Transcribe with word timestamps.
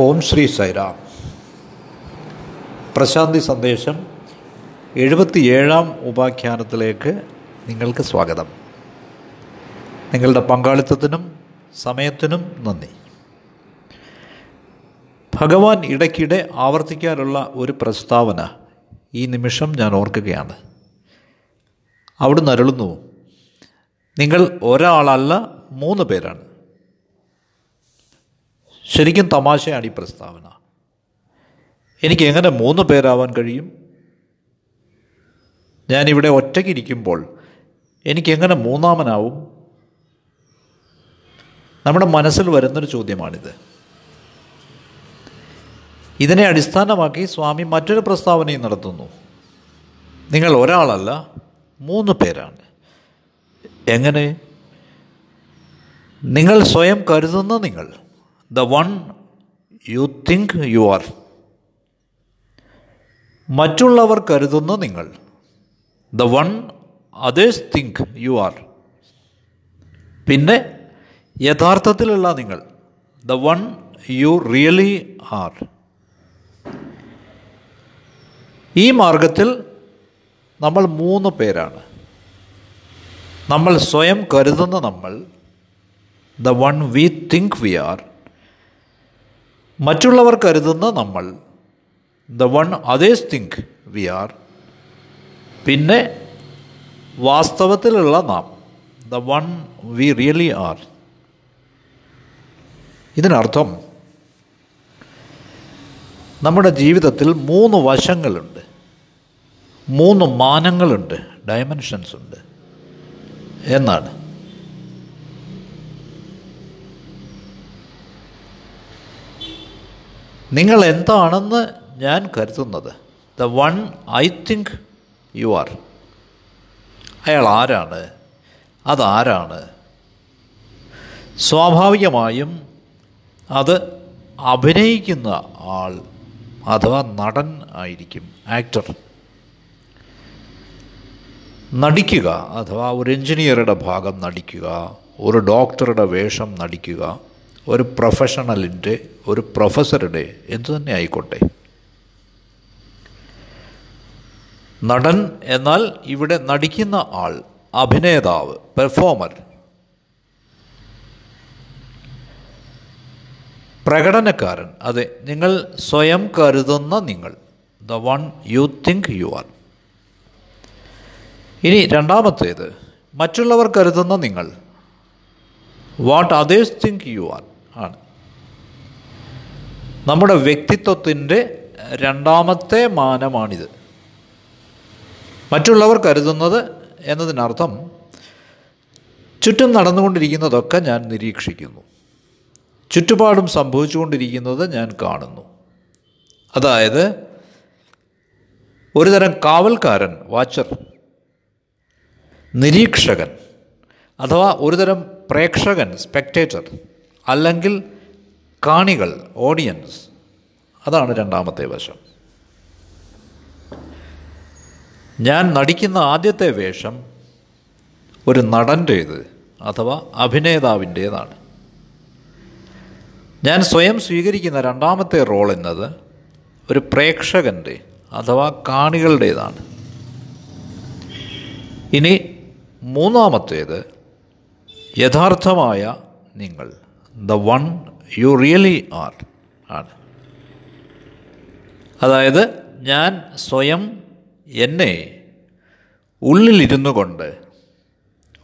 ഓം 0.00 0.20
ശ്രീ 0.20 0.46
സൈറാം. 0.46 0.94
പ്രശാന്തി 2.96 3.38
സന്ദേശം 3.38 4.06
എഴുപത്തിയേഴാം 4.96 6.00
ഉപാഖ്യാനത്തിലേക്ക് 6.00 7.22
നിങ്ങൾക്ക് 7.68 8.02
സ്വാഗതം. 8.02 8.46
നിങ്ങളുടെ 10.14 10.40
പങ്കാളിത്തത്തിനും 10.40 11.38
സമയത്തിനും 11.76 12.52
നന്ദി. 12.58 12.86
ഭഗവാൻ 15.40 15.84
ഇടയ്ക്കിടെ 15.84 16.48
ആവർത്തിക്കാറുള്ള 16.54 17.50
ഒരു 17.54 17.74
പ്രസ്താവന 17.82 18.48
ഈ 19.14 19.26
നിമിഷം 19.26 19.72
ഞാൻ 19.72 19.94
ഓർക്കുകയാണ്. 19.94 20.52
അവിടുന്ന് 22.20 22.52
അരുളുന്നു 22.52 23.04
നിങ്ങൾ 24.18 24.60
ഒരാളല്ല 24.62 25.48
മൂന്ന് 25.72 26.02
പേരാണ്. 26.02 26.51
ശരിക്കും 28.96 29.28
തമാശയാണ് 29.32 29.86
ഈ 29.86 29.90
പ്രസ്താവന. 29.98 30.50
എനിക്ക് 32.02 32.22
എങ്ങനെ 32.22 32.48
മൂന്ന് 32.48 32.82
പേരാവാൻ 32.82 33.34
കഴിയും? 33.34 33.72
ഞാനിവിടെ 35.90 36.28
ഒറ്റയ്ക്കിരിക്കുമ്പോൾ 36.28 37.38
എനിക്കെങ്ങനെ 38.06 38.54
മൂന്നാമനാവും? 38.54 39.64
നമ്മുടെ 41.86 42.06
മനസ്സിൽ 42.06 42.50
വരുന്നൊരു 42.50 42.86
ചോദ്യമാണിത്. 42.86 43.54
ഇതിനെ 46.20 46.42
അടിസ്ഥാനമാക്കി 46.42 47.24
സ്വാമി 47.24 47.62
മറ്റൊരു 47.62 48.00
പ്രസ്താവനയും 48.00 48.62
നടത്തുന്നു. 48.62 49.08
നിങ്ങൾ 50.30 50.56
ഒരാളല്ല 50.56 51.30
മൂന്ന് 51.80 52.12
പേരാണ്. 52.12 52.56
എങ്ങനെ? 53.88 54.36
നിങ്ങൾ 56.24 56.62
സ്വയം 56.62 57.04
കരുതുന്ന 57.10 57.56
നിങ്ങൾ. 57.56 58.01
The 58.52 58.58
one 58.58 59.10
you 59.88 60.24
think 60.30 60.58
you 60.64 60.92
are 60.92 61.04
മറ്റുള്ളവർ 63.50 64.24
കരുതുന്ന 64.30 64.76
നിങ്ങൾ. 64.76 65.12
The 66.14 66.22
one 66.22 66.70
others 67.14 67.62
think 67.76 68.08
you 68.16 68.40
are 68.40 68.66
പിന്നെ 70.28 70.78
യഥാർത്ഥത്തിലുള്ള 71.42 72.32
നിങ്ങൾ. 72.32 72.62
The 73.24 73.32
one 73.32 73.76
you 74.10 74.38
really 74.52 75.18
are 75.32 75.52
ഈ 78.76 78.90
മാർഗത്തിൽ 78.90 79.64
നമ്മൾ 80.60 80.86
മൂന്ന് 80.86 81.28
പേരാണ്. 81.28 81.80
നമ്മൾ 83.50 83.78
സ്വയം 83.78 84.26
കരുതുന്ന 84.34 84.78
നമ്മൾ. 84.78 85.24
The 86.40 86.48
one 86.48 86.92
we 86.92 87.28
think 87.34 87.62
we 87.62 87.74
are 87.74 88.11
മറ്റുള്ളവർ 89.80 90.38
കരുതുന്ന 90.44 90.90
നമ്മൾ. 90.90 91.32
The 92.30 92.42
one 92.42 92.74
others 92.74 93.22
think 93.32 93.64
we 93.86 94.06
are 94.06 94.34
പിന്നെ 95.66 96.28
വാസ്തവത്തിലുള്ള 97.18 98.20
നാം. 98.20 98.52
The 99.10 99.14
one 99.14 99.66
we 99.84 100.12
really 100.12 100.52
are 100.56 100.76
ഇതിനർത്ഥം 103.16 103.76
നമ്മുടെ 106.42 106.68
ജീവിതത്തിൽ 106.68 107.32
മൂന്ന് 107.32 107.76
വശങ്ങളുണ്ട്. 107.76 108.60
മൂന്ന് 109.88 110.24
മാനങ്ങളുണ്ട്. 110.24 111.14
ഡയമെൻഷൻസ് 111.48 112.16
ഉണ്ട്. 112.16 112.36
എന്നാണ്. 113.64 114.21
നിങ്ങൾ 120.52 120.84
എന്താണെന്ന് 120.84 121.68
ഞാൻ 122.00 122.28
കരുതുന്നത്. 122.36 122.92
The 123.38 123.42
one 123.42 123.88
I 124.14 124.28
think 124.28 124.72
you 125.36 125.58
are 125.58 125.68
അയാൾ 127.26 127.48
ആരാണ്? 127.48 128.10
അതാരാണ് 128.86 129.60
സ്വാഭാവികമായും 131.38 132.50
അത് 133.50 133.74
അഭിനയിക്കുന്ന 134.38 135.28
ആൾ 135.60 135.92
അഥവാ 136.66 137.02
നടൻ 137.02 137.62
ആയിരിക്കും 137.72 138.24
ആക്ടർ 138.48 138.94
നടിക്കുക 141.74 142.28
അഥവാ 142.28 142.90
ഒരു 142.92 143.10
എഞ്ചിനീയറുടെ 143.10 143.72
ഭാഗം 143.72 144.20
നടിക്കുക 144.20 144.96
ഒരു 145.20 145.38
ഡോക്ടറുടെ 145.38 146.04
വേഷം 146.04 146.54
നടിക്കുക 146.60 147.02
ഒരു 147.68 147.82
പ്രൊഫഷണലിന്റെ 147.82 149.08
ഒരു 149.26 149.40
പ്രൊഫസറുടെ 149.56 150.34
എന്തു 150.48 150.76
തന്നെ 150.76 150.92
ആയിക്കോട്ടെ. 150.92 151.38
നടൻ 154.84 155.30
എന്നാൽ 155.44 155.92
ഇവിടെ 156.06 156.38
നടിക്കുന്ന 156.38 156.94
ആൾ 156.94 157.42
അഭിനേതാവ് 157.74 158.54
പെർഫോമർ 158.78 159.34
പ്രകടനക്കാരൻ 163.86 164.68
അതെ 164.82 165.16
നിങ്ങൾ 165.22 165.74
സ്വയം 165.78 166.30
കരുതുന്ന 166.38 166.98
നിങ്ങൾ. 166.98 167.36
The 167.82 167.92
one 167.92 168.32
you 168.46 168.82
think 168.88 169.10
you 169.10 169.34
are 169.36 169.44
ഇനി 171.64 171.86
രണ്ടാമത്തേത് 171.86 172.76
മറ്റുള്ളവർ 173.14 173.72
കരുതുന്ന 173.76 174.16
നിങ്ങൾ. 174.16 174.52
What 176.00 176.34
others 176.34 176.72
think 176.86 177.06
you 177.06 177.30
are 177.32 177.42
ആണ്. 177.76 177.96
നമ്മുടെ 180.08 180.34
വ്യക്തിത്വത്തിന്റെ 180.34 181.70
രണ്ടാമത്തെ 181.92 182.86
മാനമാണിത്. 182.86 183.68
മറ്റുള്ളവർ 185.52 185.98
കരുതുന്നത് 185.98 186.70
എന്നതിനർത്ഥം 187.00 187.90
ചുറ്റും 189.42 189.72
നടന്നുകൊണ്ടിരിക്കുന്നതൊക്കെ 189.72 190.78
ഞാൻ 190.78 191.02
നിരീക്ഷിക്കുന്നു. 191.02 191.80
ചുറ്റുപാടും 192.90 193.46
സംഭവിച്ചുകൊണ്ടിരിക്കുന്നത് 193.46 194.72
ഞാൻ 194.72 194.92
കാണുന്നു. 195.02 195.44
അതായത് 196.56 197.32
ഒരുതരം 198.96 199.32
കാവൽക്കാരൻ 199.44 200.16
വാച്ചർ 200.26 200.64
നിരീക്ഷകൻ 202.54 203.30
അഥവാ 204.20 204.56
ഒരുതരം 204.58 205.04
പ്രേക്ഷകൻ 205.30 205.96
സ്പെക്ടേറ്റർ 205.96 206.62
അല്ലെങ്കിൽ 207.28 207.82
കാണികൾ 208.66 209.30
ഓഡിയൻസ് 209.36 210.00
അതാണ് 210.86 211.16
രണ്ടാമത്തെ 211.16 211.66
വശം 211.66 211.94
ഞാൻ 215.20 215.54
നടിക്കുന്ന 215.54 215.98
ആദ്യത്തെ 215.98 216.50
വേഷം 216.50 217.04
ഒരു 218.28 218.40
നടന്റേത് 218.40 219.26
അഥവാ 219.62 220.00
അഭിനേതാവിന്റേതാണ് 220.14 221.36
ഞാൻ 223.44 223.62
സ്വയം 223.62 224.00
സ്വീകരിക്കുന്ന 224.00 224.60
രണ്ടാമത്തെ 224.60 225.22
റോൾ 225.22 225.52
എന്നത് 225.52 225.94
ഒരു 226.70 226.78
പ്രേക്ഷകന്റെ 226.78 227.80
അഥവാ 228.12 228.62
കാണികളുടേതാണ്. 228.68 229.56
ഇനി 231.92 232.36
മൂന്നാമത്തേത് 232.82 233.84
യഥാർത്ഥമായ 234.98 235.96
നിങ്ങൾ. 236.36 236.72
The 237.16 237.32
one 237.32 237.80
you 238.18 238.36
really 238.36 238.88
are 238.92 239.26
ആണ്. 239.70 239.86
അതായത് 242.02 242.62
ഞാൻ 242.80 243.24
സ്വയം 243.34 244.02
എന്നെ 244.46 245.24
ഉള്ളിലിരുന്നു 246.22 246.90
കൊണ്ട് 246.90 247.38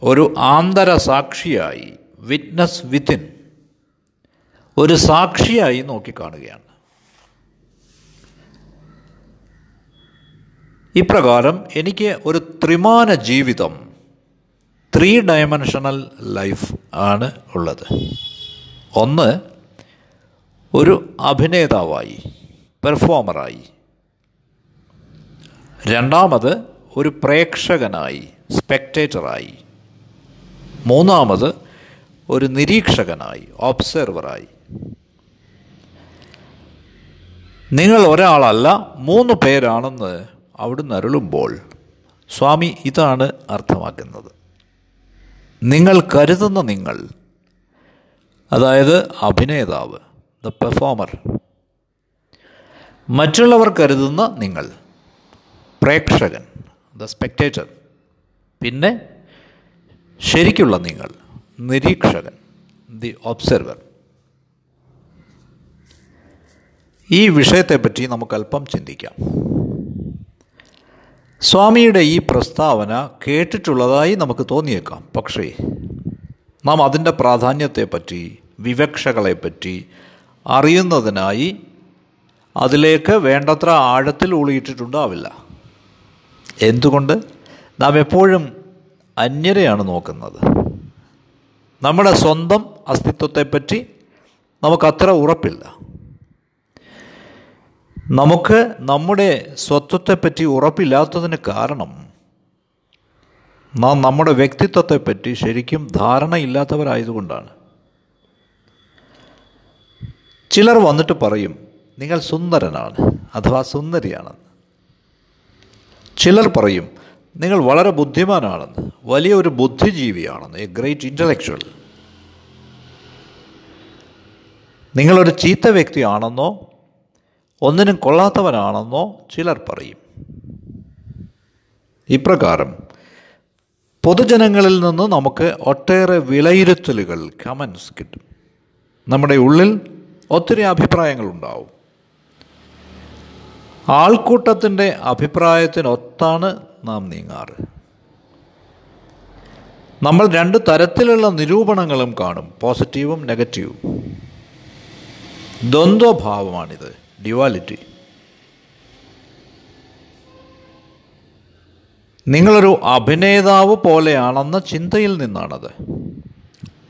ഒരു 0.03 0.33
ആന്തര 0.37 0.95
സാക്ഷിയായി 0.95 1.93
വിറ്റ്നസ് 2.19 2.85
വിത്തിൻ 2.85 3.27
ഒരു 4.77 4.93
സാക്ഷിയായി 4.93 5.81
നോക്കിക്കാണുകയാണ്. 5.81 6.61
ഇപ്രകാരം 10.95 11.63
എനിക്ക് 11.75 12.19
ഒരു 12.25 12.59
ത്രിമാന 12.63 13.13
ജീവിതം 13.13 13.89
ത്രീ 14.95 15.21
ഡയമെൻഷണൽ 15.21 16.11
ലൈഫ് 16.21 16.75
ആണ് 16.93 17.31
ഉള്ളത്. 17.55 17.85
ഒന്ന് 18.95 19.39
ഒരു 20.73 21.15
അഭിനേതാവായി 21.19 22.23
പെർഫോമറായി 22.83 23.63
രണ്ടാമത് 25.87 26.63
ഒരു 26.97 27.09
പ്രേക്ഷകനായി 27.23 28.29
സ്പെക്ടേറ്ററായി 28.51 29.57
മൂന്നാമത് 30.87 31.55
ഒരു 32.29 32.45
നിരീക്ഷകനായി 32.45 33.47
ഒബ്സർവറായി 33.59 34.47
നിങ്ങൾ 37.73 38.01
ഒരാളല്ല 38.01 38.93
മൂന്ന് 38.95 39.33
പേരാണെന്ന് 39.33 40.25
അവിടുന്ന് 40.59 40.95
അരുളുമ്പോൾ 40.95 41.59
സ്വാമി 42.29 42.77
ഇതാണ് 42.85 43.31
അർത്ഥമാക്കുന്നത്. 43.49 44.31
നിങ്ങൾ 45.63 46.01
കരുതുന്ന 46.15 46.61
നിങ്ങൾ 46.61 47.07
അതായത് 48.51 49.11
അഭിനേതാവ് 49.11 49.99
ദ 50.45 50.47
പെർഫോമർ 50.47 51.11
മറ്റുള്ളവർ 53.09 53.69
കരുതുന്ന 53.69 54.35
നിങ്ങൾ 54.39 54.69
പ്രേക്ഷകൻ 55.83 56.43
ദ 56.97 57.05
സ്പെക്ടേറ്റർ 57.05 57.67
പിന്നെ 58.61 58.99
ശരിക്കുള്ള 60.19 60.77
നിങ്ങൾ 60.77 61.09
നിരീക്ഷകൻ 61.59 62.31
ദി 62.99 63.15
ഒബ്സർവർ 63.25 63.77
ഈ 67.11 67.29
വിഷയത്തെപ്പറ്റി 67.29 68.05
നമുക്കല്പം 68.05 68.65
ചിന്തിക്കാം. 68.65 69.13
സ്വാമിയുടെ 71.41 71.99
ഈ 71.99 72.17
പ്രസ്താവന 72.17 73.09
കേട്ടിട്ടുള്ളതായി 73.27 74.15
നമുക്ക് 74.15 74.45
തോന്നിയേക്കാം. 74.51 75.07
പക്ഷേ 75.17 75.55
നാം 76.65 76.83
അതിന്റെ 76.83 77.11
പ്രാധാന്യത്തെപ്പറ്റി 77.11 78.39
വിവക്ഷകളെപ്പറ്റി 78.59 79.85
അറിയുന്നതിനായി 80.47 81.57
അതിലേക്ക് 82.57 83.11
വേണ്ടത്ര 83.11 83.69
ആഴത്തിൽ 83.69 84.33
ഊളിയിട്ടിട്ടുണ്ടാവില്ല. 84.33 85.37
എന്തുകൊണ്ട്? 86.61 87.23
നാം 87.79 87.99
എപ്പോഴും 87.99 88.65
അന്യരെയാണ് 89.17 89.87
നോക്കുന്നത്. 89.87 90.39
നമ്മുടെ 91.83 92.13
സ്വന്തം 92.13 92.65
അസ്തിത്വത്തെപ്പറ്റി 92.87 93.85
നമുക്കത്ര 94.63 95.09
ഉറപ്പില്ല. 95.09 95.79
നമുക്ക് 98.11 98.75
നമ്മുടെ 98.79 99.53
സ്വത്വത്തെപ്പറ്റി 99.57 100.43
ഉറപ്പില്ലാത്തതിന് 100.43 101.35
കാരണം 101.47 102.08
നാം 103.75 104.01
നമ്മുടെ 104.01 104.31
വ്യക്തിത്വത്തെപ്പറ്റി 104.31 105.33
ശരിക്കും 105.33 105.87
ധാരണയില്ലാത്തവരായതുകൊണ്ടാണ്. 105.87 107.49
ചിലർ 110.51 110.77
വന്നിട്ട് 110.77 111.13
പറയും 111.13 111.67
നിങ്ങൾ 111.99 112.19
സുന്ദരനാണ് 112.19 113.17
അഥവാ 113.35 113.61
സുന്ദരിയാണെന്ന്. 113.61 114.49
ചിലർ 116.17 116.47
പറയും 116.47 116.89
നിങ്ങൾ 117.37 117.63
വളരെ 117.63 117.89
ബുദ്ധിമാനാണെന്ന് 117.89 118.91
വലിയ 119.03 119.33
ഒരു 119.33 119.49
ബുദ്ധിജീവിയാണെന്ന് 119.49 120.57
എ 120.57 120.65
ഗ്രേറ്റ് 120.65 121.07
ഇന്റലക്ച്വൽ 121.07 121.59
നിങ്ങളൊരു 124.95 125.29
ചീത്ത 125.29 125.67
വ്യക്തിയാണെന്നോ 125.67 126.71
ഒന്നിനും 127.61 127.95
കൊള്ളാത്തവനാണെന്നോ 127.95 129.15
ചിലർ 129.35 129.61
പറയും. 129.69 129.97
ഇപ്രകാരം 132.09 132.88
പൊതുജനങ്ങളിൽ 134.03 134.79
നിന്ന് 134.79 135.03
നമുക്ക് 135.03 135.55
ഒട്ടേറെ 135.61 136.17
വിലയിരുത്തലുകൾ 136.17 137.29
കമൻസ് 137.45 137.93
കിട്ടും. 137.93 138.21
നമ്മുടെ 139.07 139.35
ഉള്ളിൽ 139.35 139.81
ഒത്തിരി 140.31 140.61
അഭിപ്രായങ്ങളുണ്ടാവും 140.61 141.67
ആൾക്കൂട്ടത്തിന്റെ 143.89 144.89
അഭിപ്രായത്തിനൊത്താണ് 144.89 146.49
നാം 146.85 147.09
നീങ്ങാറ്. 147.09 147.55
നമ്മൾ 150.03 150.27
രണ്ട് 150.27 150.57
തരത്തിലുള്ള 150.57 151.29
നിരൂപണങ്ങളും 151.29 152.15
കാണും 152.19 152.53
പോസിറ്റീവും 152.61 153.27
നെഗറ്റീവും 153.27 153.77
ദ്വന്ദ്വഭാവമാണിത് 155.69 156.95
ഡ്യുവാലിറ്റി 157.25 157.77
നിങ്ങളൊരു 162.29 162.79
അഭിനേതാവ് 162.83 163.75
പോലെയാണെന്ന 163.75 164.59
ചിന്തയിൽ 164.59 165.17
നിന്നാണത്. 165.17 165.71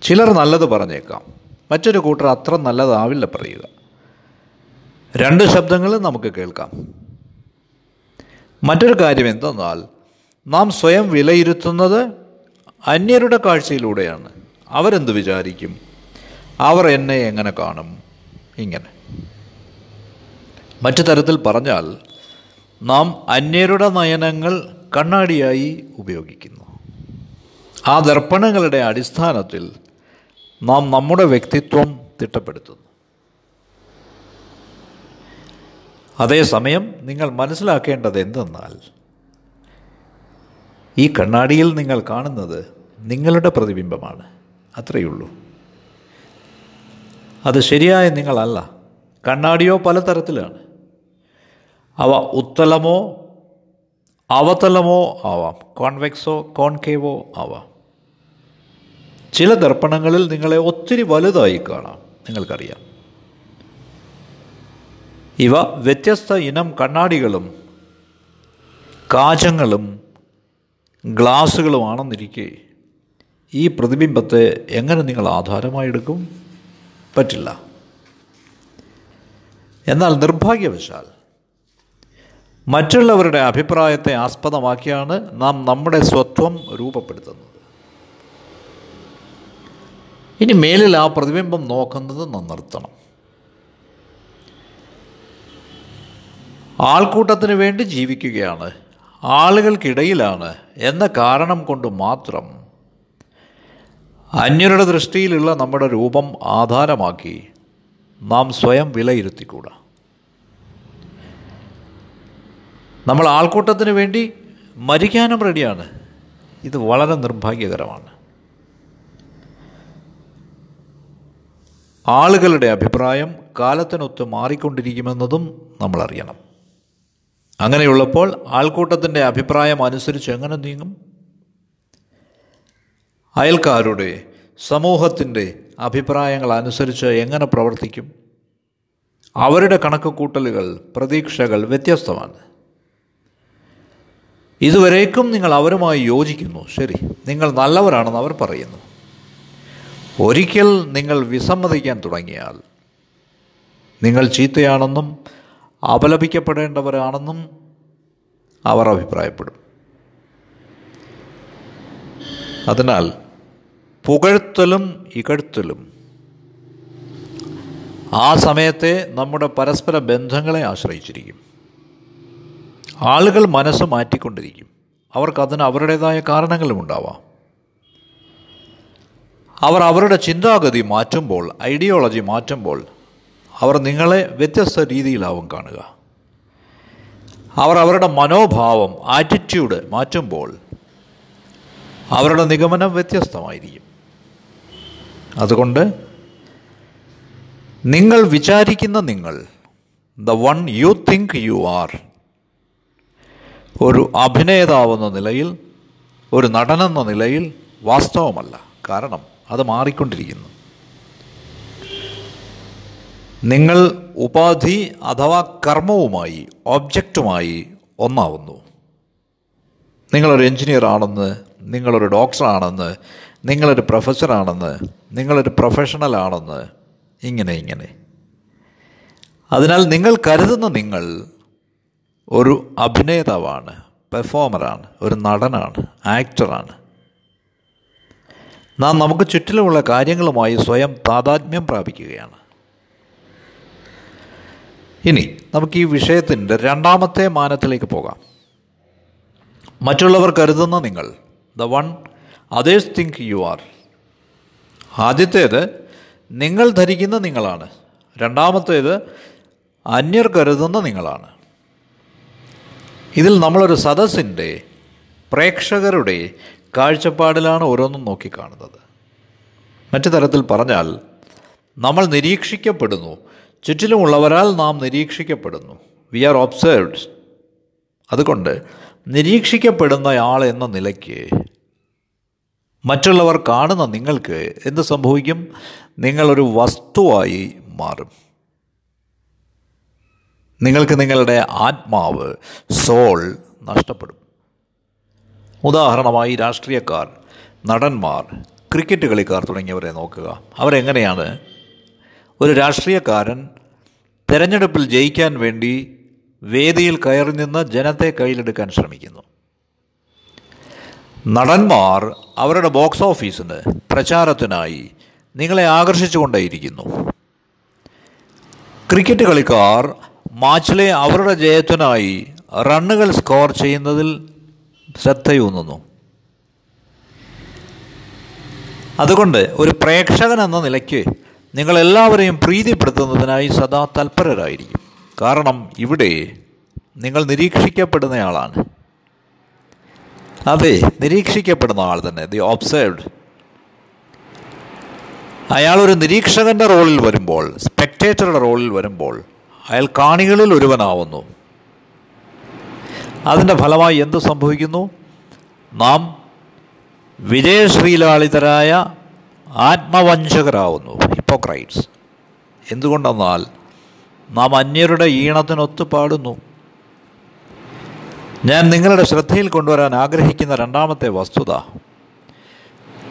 ചിലർ 0.01 0.33
നല്ലത് 0.33 0.65
പറഞ്ഞേക്കാം 0.65 1.21
മറ്റൊരു 1.71 1.99
കൂട്ടർ 1.99 2.27
അത്ര 2.27 2.57
നല്ലതാവില്ല 2.57 3.25
പറയുക. 3.25 3.61
രണ്ട് 5.17 5.43
ശബ്ദങ്ങളും 5.43 6.03
നമുക്ക് 6.03 6.33
കേൾക്കാം. 6.33 6.93
മറ്റൊരു 8.63 9.03
കാര്യം 9.03 9.29
എന്തെന്നാൽ 9.29 9.83
നാം 10.47 10.71
സ്വയം 10.71 11.09
വിലയിരുത്തുന്നത് 11.09 12.11
അന്യരുടെ 12.87 13.39
കാഴ്ചയിലൂടെയാണ്. 13.45 14.29
അവരെന്ത് 14.69 15.11
വിചാരിക്കും? 15.11 15.77
അവർ 16.59 16.87
എന്നെ 16.87 17.15
എങ്ങനെ 17.15 17.51
കാണും? 17.51 18.03
ഇങ്ങനെ. 18.57 19.17
മറ്റു 20.83 21.01
തരത്തിൽ 21.01 21.35
പറഞ്ഞാൽ 21.37 21.97
നാം 22.83 23.29
അന്യരുടെ 23.29 23.89
നയനങ്ങൾ 23.89 24.78
കണ്ണാടിയായി 24.95 25.89
ഉപയോഗിക്കുന്നു. 25.99 26.79
ആ 27.87 27.99
ദർപ്പണങ്ങളുടെ 27.99 28.77
അടിസ്ഥാനത്തിൽ 28.77 29.71
നാം 30.63 30.91
നമ്മുടെ 30.91 31.23
വ്യക്തിത്വം 31.23 31.99
തിട്ടപ്പെടുത്തുന്നു. 32.21 32.89
അതേസമയം 36.19 36.95
നിങ്ങൾ 37.01 37.29
മനസ്സിലാക്കേണ്ടത് 37.29 38.19
എന്തെന്നാൽ 38.19 38.77
ഈ 40.97 41.13
കണ്ണാടിയിൽ 41.19 41.75
നിങ്ങൾ 41.75 42.03
കാണുന്നത് 42.09 42.65
നിങ്ങളുടെ 42.99 43.49
പ്രതിബിംബമാണ്. 43.49 44.31
അത്രയുള്ളൂ 44.77 45.29
അത് 47.45 47.59
ശരിയായ 47.59 48.09
നിങ്ങളല്ല. 48.09 48.69
കണ്ണാടിയോ 49.27 49.77
പലതരത്തിലാണ്. 49.77 50.57
അവ 51.97 52.09
ഉത്തലമോ 52.11 53.28
അവതലമോ 54.31 55.21
ആവാം 55.25 55.55
കോൺവെക്സോ 55.73 56.41
കോൺകേവോ 56.41 57.25
ആവാം. 57.37 57.69
ചില 59.33 59.53
ദർപ്പണങ്ങളിൽ 59.53 60.27
നിങ്ങളെ 60.27 60.57
ഒത്തിരി 60.57 61.01
വലുതായി 61.01 61.57
കാണാം 61.57 61.99
നിങ്ങൾക്കറിയാം. 62.29 62.77
ഇവ 65.39 65.59
വ്യത്യസ്ത 65.59 66.33
ഇനം 66.33 66.73
കണ്ണാടികളും 66.81 67.63
കാചങ്ങളും 69.13 69.99
ഗ്ലാസുകളുമാണെന്നിരിക്കെ 71.05 72.51
ഈ 73.53 73.67
പ്രതിബിംബത്തെ 73.67 74.65
എങ്ങനെ 74.69 75.01
നിങ്ങൾ 75.01 75.27
ആധാരമായെടുക്കും? 75.27 76.45
പറ്റില്ല. 77.17 77.61
എന്നാൽ 79.87 80.13
നിർഭാഗ്യവശാൽ 80.13 81.18
മറ്റുള്ളവരുടെ 82.69 83.39
അഭിപ്രായത്തെ 83.39 84.13
ആസ്പദമാക്കിയാണ് 84.13 85.41
നാം 85.41 85.65
നമ്മുടെ 85.65 85.99
സ്വത്വം 86.01 86.75
രൂപപ്പെടുത്തുന്നത്. 86.75 87.49
ഇനി 90.41 90.53
മേലിൽ 90.53 90.97
ആ 90.97 91.07
പ്രതിബിംബം 91.07 91.67
നോക്കുന്നത് 91.67 92.33
നിർത്തണം. 92.49 92.99
ആൾക്കൂട്ടത്തിന് 96.81 97.53
വേണ്ടി 97.53 97.83
ജീവിക്കുകയാണ് 97.83 98.71
ആളുകൾക്കിടയിലാണ് 99.23 100.55
എന്ന 100.77 101.09
കാരണം 101.17 101.63
കൊണ്ട് 101.63 101.87
മാത്രം 101.87 102.45
അന്യരുടെ 104.33 104.83
ദൃഷ്ടിയിലുള്ള 104.83 105.53
നമ്മുടെ 105.53 105.87
രൂപം 105.87 106.33
ആധാരമാക്കി 106.43 107.47
നാം 108.21 108.53
സ്വയം 108.53 108.91
വിലയിരുത്തിക്കൂടാ. 108.91 109.78
നമ്മൾ 113.07 113.27
ആൾക്കൂട്ടത്തിന് 113.27 113.89
വേണ്ടി 113.89 114.33
മരിക്കാനും 114.75 115.41
റെഡിയാണ്. 115.41 115.99
ഇത് 116.63 116.77
വളരെ 116.77 117.15
നിർഭാഗ്യകരമാണ്. 117.15 118.05
ആളുകളുടെ 122.07 122.67
അഭിപ്രായം 122.67 123.35
കാലത്തിനൊത്ത് 123.59 124.23
മാറിക്കൊണ്ടിരിക്കുമെന്നതും 124.23 125.75
നമ്മൾ 125.81 126.03
അറിയണം 126.03 126.35
അങ്ങനെയുള്ളപ്പോൾ 127.59 128.45
ആൾക്കൂട്ടത്തിന്റെ 128.47 129.23
അഭിപ്രായം 129.23 129.83
അനുസരിച്ച് 129.83 130.31
എങ്ങനെ 130.31 130.55
നീങ്ങും? 130.55 130.95
അയൽക്കാരുടെ 133.35 134.23
സമൂഹത്തിന്റെ 134.67 135.59
അഭിപ്രായങ്ങൾ 135.79 136.53
അനുസരിച്ച് 136.53 137.05
എങ്ങനെ 137.05 137.45
പ്രവർത്തിക്കും? 137.45 138.11
അവരുടെ 139.35 139.79
കണക്കുകൂട്ടലുകൾ 139.85 140.79
പ്രതീക്ഷകൾ 140.95 141.65
വ്യത്യസ്തമാണ്. 141.65 142.48
ഇതുവരേക്കും 144.61 145.31
നിങ്ങൾ 145.31 145.53
അവരുമായി 145.53 145.99
യോജിക്കുന്നു. 145.99 146.67
ശരി 146.75 146.93
നിങ്ങൾ 147.27 147.51
നല്ലവരാണെന്ന് 147.51 148.19
അവർ 148.19 148.33
പറയുന്നു. 148.33 148.77
ഒരിക്കൽ 150.21 150.91
നിങ്ങൾ 150.91 151.25
വിസമ്മതിക്കാൻ 151.25 152.01
തുടങ്ങിയാൽ 152.05 152.61
നിങ്ങൾ 154.03 154.27
ചീത്തയാണെന്നും 154.27 155.17
അപലപിക്കപ്പെടേണ്ടവരാണെന്നും 155.93 157.49
അവർ 158.65 158.89
അഭിപ്രായപ്പെടും. 158.89 159.53
അതിനാൽ 162.69 163.11
പുകഴ്ത്തലും 164.05 165.07
ഇകഴ്ത്തലും 165.15 165.93
ആ 168.13 168.35
സമയത്തെ 168.35 169.11
നമ്മുടെ 169.13 169.47
പരസ്പര 169.47 169.97
ബന്ധങ്ങളെ 169.97 170.63
ആശ്രയിച്ചിരിക്കും. 170.63 171.48
ആളുകൾ 173.01 173.45
മനസ്സ് 173.45 173.83
മാറ്റിക്കൊണ്ടിരിക്കും. 173.83 174.67
അവർക്കതിന് 175.13 175.63
അവരുടേതായ 175.63 176.19
കാരണങ്ങളും 176.19 176.81
ഉണ്ടാവാം. 176.81 177.29
അവർ 179.59 179.83
അവരുടെ 179.83 180.15
ചിന്താഗതി 180.15 180.81
മാറ്റുമ്പോൾ 180.81 181.55
ഐഡിയോളജി 181.63 182.19
മാറ്റുമ്പോൾ 182.19 182.85
അവർ 183.59 183.77
നിങ്ങളെ 183.77 184.27
വ്യത്യസ്ത 184.27 184.79
രീതിയിലാവും 184.79 185.49
കാണുക. 185.53 185.95
അവർ 187.55 187.77
അവരുടെ 187.77 188.07
മനോഭാവം 188.07 188.95
ആറ്റിറ്റ്യൂഡ് 189.05 189.91
മാറ്റുമ്പോൾ 189.91 190.57
അവരുടെ 192.09 192.43
നിഗമനം 192.43 192.93
വ്യത്യസ്തമായിരിക്കും. 192.93 193.81
അതുകൊണ്ട് 195.37 195.93
നിങ്ങൾ 197.85 198.21
വിചാരിക്കുന്ന 198.21 198.99
നിങ്ങൾ 198.99 199.45
the 200.19 200.29
one 200.29 200.69
you 200.69 201.05
think 201.11 201.37
you 201.37 201.67
are 201.67 202.08
ഒരു 203.81 204.11
അഭിനേതാവെന്ന 204.15 205.09
നിലയിൽ 205.09 205.57
ഒരു 206.33 206.47
നടനെന്ന 206.47 207.03
നിലയിൽ 207.03 207.53
വാസ്തവമല്ല. 207.81 208.59
കാരണം 208.89 209.19
അത് 209.49 209.63
മാറിക്കൊണ്ടിരിക്കുന്നു. 209.63 210.49
നിങ്ങൾ 213.43 214.07
ഉപാധി 214.15 214.91
അഥവാ 215.03 215.59
കർമ്മവുമായി 215.67 216.47
ഒബ്ജക്റ്റുമായി 216.65 217.67
ഒന്നാവുന്നു. 217.99 218.61
നിങ്ങളൊരു 220.13 220.43
എഞ്ചിനീയർ 220.43 220.85
ആണെന്ന് 220.85 221.35
നിങ്ങളൊരു 221.61 222.05
ഡോക്ടറാണെന്ന് 222.05 222.95
നിങ്ങളൊരു 223.45 223.81
പ്രൊഫസറാണെന്ന് 223.81 224.79
നിങ്ങളൊരു 225.11 225.49
പ്രൊഫഷണൽ 225.49 226.15
ആണെന്ന് 226.15 226.67
ഇങ്ങനെ 227.23 227.53
ഇങ്ങനെ. 227.53 227.87
അതിനാൽ 229.51 229.83
നിങ്ങൾ 229.83 230.15
കരുതുന്ന 230.27 230.67
നിങ്ങൾ 230.67 231.23
ഒരു 232.31 232.75
അഭിനേതാവാണ് 232.79 233.81
പെർഫോമറാണ് 234.13 234.83
ഒരു 235.01 235.15
നടനാണ് 235.15 235.85
ആക്ടറാണ്. 236.05 236.69
നാം 238.79 238.99
നമുക്ക് 238.99 239.31
ചുറ്റിലുമുള്ള 239.31 239.83
കാര്യങ്ങളുമായി 239.89 240.55
സ്വയം 240.55 240.95
താതാത്മ്യം 241.09 241.67
പ്രാപിക്കുകയാണ്. 241.67 242.31
ഇനി 245.05 245.37
നമുക്ക് 245.53 245.77
ഈ 245.77 245.83
വിഷയത്തിന്റെ 245.83 246.57
രണ്ടാമത്തെ 246.57 247.27
മാനത്തിലേക്ക് 247.27 247.85
പോകാം. 247.85 248.15
മറ്റുള്ളവർ 249.81 250.33
കരുതുന്ന 250.39 250.79
നിങ്ങൾ 250.79 251.13
the 251.57 251.63
one 251.63 251.95
others 252.51 252.87
think 252.97 253.21
you 253.21 253.45
are. 253.45 253.61
ആദ്യത്തേത് 254.99 255.85
നിങ്ങൾ 256.31 256.69
ധരിക്കുന്ന 256.69 257.17
നിങ്ങളാണ്. 257.17 257.67
രണ്ടാമത്തേത് 258.17 258.95
അന്യർ 259.87 260.27
കരുതുന്ന 260.27 260.79
നിങ്ങളാണ്. 260.79 261.38
ഇതിൽ 263.19 263.39
നമ്മളൊരു 263.39 263.73
സദസ്സിന്റെ 263.75 264.61
പ്രേക്ഷകരുടെ 265.33 266.29
കാഴ്ചപ്പാടിലാണ് 266.77 267.63
ഓരോന്നും 267.63 268.05
നോക്കിക്കാണുന്നത്. 268.05 268.79
മറ്റു 269.93 270.09
തരത്തിൽ 270.09 270.41
പറഞ്ഞാൽ 270.41 270.99
നമ്മൾ 271.77 272.05
നിരീക്ഷിക്കപ്പെടുന്നു. 272.05 273.17
ചുറ്റിലുമുള്ളവരാൽ 273.63 274.55
നാം 274.55 274.77
നിരീക്ഷിക്കപ്പെടുന്നു. 274.77 275.79
വി 276.13 276.19
ആർ 276.19 276.37
ഒബ്സേർവ്ഡ് 276.37 276.97
അതുകൊണ്ട് 278.11 278.61
നിരീക്ഷിക്കപ്പെടുന്നയാൾ 279.07 280.45
എന്ന 280.45 280.65
നിലയ്ക്ക് 280.65 281.29
മറ്റുള്ളവർ 282.85 283.43
കാണുന്ന 283.49 283.85
നിങ്ങൾക്ക് 283.85 284.53
എന്ത് 284.65 284.81
സംഭവിക്കും? 284.81 285.47
നിങ്ങളൊരു 285.99 286.51
വസ്തുവായി 286.53 287.53
മാറും. 287.67 288.28
നിങ്ങൾക്ക് 290.61 290.99
നിങ്ങളുടെ 290.99 291.47
ആത്മാവ് 291.49 292.35
സോൾ 292.71 293.37
നഷ്ടപ്പെടും. 293.63 294.15
ഉദാഹരണമായി 295.63 296.35
രാഷ്ട്രീയക്കാർ 296.35 297.07
നടന്മാർ 297.65 298.25
ക്രിക്കറ്റ് 298.73 299.05
കളിക്കാർ 299.05 299.43
തുടങ്ങിയവരെ 299.43 299.91
നോക്കുക. 299.91 300.41
അവരെങ്ങനെയാണ്? 300.57 301.39
ഒരു 302.41 302.53
രാഷ്ട്രീയക്കാരൻ 302.53 303.49
തിരഞ്ഞെടുപ്പിൽ 304.31 304.89
ജയിക്കാൻ 304.89 305.39
വേണ്ടി 305.39 305.99
വേദിയിൽ 306.43 307.01
കയറി 307.01 307.31
നിന്ന് 307.31 307.67
ജനത്തെ 307.67 308.13
കയ്യിലെടുക്കാൻ 308.19 308.69
ശ്രമിക്കുന്നു. 308.69 309.23
നടന്മാർ 311.27 312.15
അവരുടെ 312.37 312.69
ബോക്സ് 312.69 313.03
ഓഫീസിന് 313.03 313.61
പ്രചാരത്തിനായി 313.91 314.91
നിങ്ങളെ 315.35 315.65
ആകർഷിച്ചുകൊണ്ടേയിരിക്കുന്നു. 315.65 317.11
ക്രിക്കറ്റ് 318.91 319.23
കളിക്കാർ 319.23 320.08
മാച്ചിലെ 320.31 320.91
അവരുടെ 320.91 321.33
ജയത്തിനായി 321.33 322.27
റണ്ണുകൾ 322.67 323.11
സ്കോർ 323.11 323.51
ചെയ്യുന്നതിൽ 323.51 324.29
ശ്രദ്ധയൂന്നുന്നു. 325.01 325.81
അതുകൊണ്ട് 328.99 329.37
ഒരു 329.37 329.71
പ്രേക്ഷകൻ 329.71 330.41
എന്ന 330.41 330.61
നിലയ്ക്ക് 330.61 331.03
നിങ്ങളെല്ലാവരെയും 331.55 332.39
പ്രീതിപ്പെടുത്തുന്നതിനായി 332.43 333.47
സദാ 333.47 333.87
തൽപരരായിരിക്കും. 333.97 334.79
കാരണം 335.21 335.69
ഇവിടെ 335.79 336.31
നിങ്ങൾ 336.97 337.23
നിരീക്ഷിക്കപ്പെടുന്നയാളാണ്. 337.23 338.65
അതെ 340.47 340.81
നിരീക്ഷിക്കപ്പെടുന്ന 341.01 341.79
ആൾ 341.79 342.01
തന്നെ 342.09 342.25
ദി 342.25 342.37
ഒബ്സേർവ്ഡ്. 342.37 343.19
അയാൾ 345.53 345.79
ഒരു 345.79 345.91
നിരീക്ഷകന്റെ 345.91 346.67
റോളിൽ 346.67 347.01
വരുമ്പോൾ 347.01 347.57
സ്പെക്ടേറ്ററുടെ 347.57 348.39
റോളിൽ 348.39 348.69
വരുമ്പോൾ 348.69 349.23
അയാൾ 349.69 349.85
കാണികളിൽ 349.85 350.53
ഒരുവനാവുന്നു 350.53 351.23
അതിന്റെ 353.25 353.55
ഫലമായി 353.57 353.97
എന്ത് 353.97 354.17
സംഭവിക്കുന്നു? 354.17 354.89
നാം 355.73 356.23
വിജയശ്രീലാളിതരായ 357.19 358.85
ആത്മവഞ്ചകരാവുന്നു 359.47 360.91
ഹിപ്പോക്രൈറ്റ്സ്. 360.91 361.87
എന്തുകൊണ്ടെന്നാൽ 362.71 363.45
നാം 364.29 364.55
അന്യരുടെ 364.55 365.05
ഈണത്തിനൊത്ത് 365.05 365.83
പാടുന്നു. 365.83 366.37
ഞാൻ 368.45 368.69
നിങ്ങളുടെ 368.69 369.03
ശ്രദ്ധയിൽ 369.03 369.49
കൊണ്ടുവരാൻ 369.49 369.95
ആഗ്രഹിക്കുന്ന 369.95 370.55
രണ്ടാമത്തെ 370.55 371.09
വസ്തുത 371.09 371.51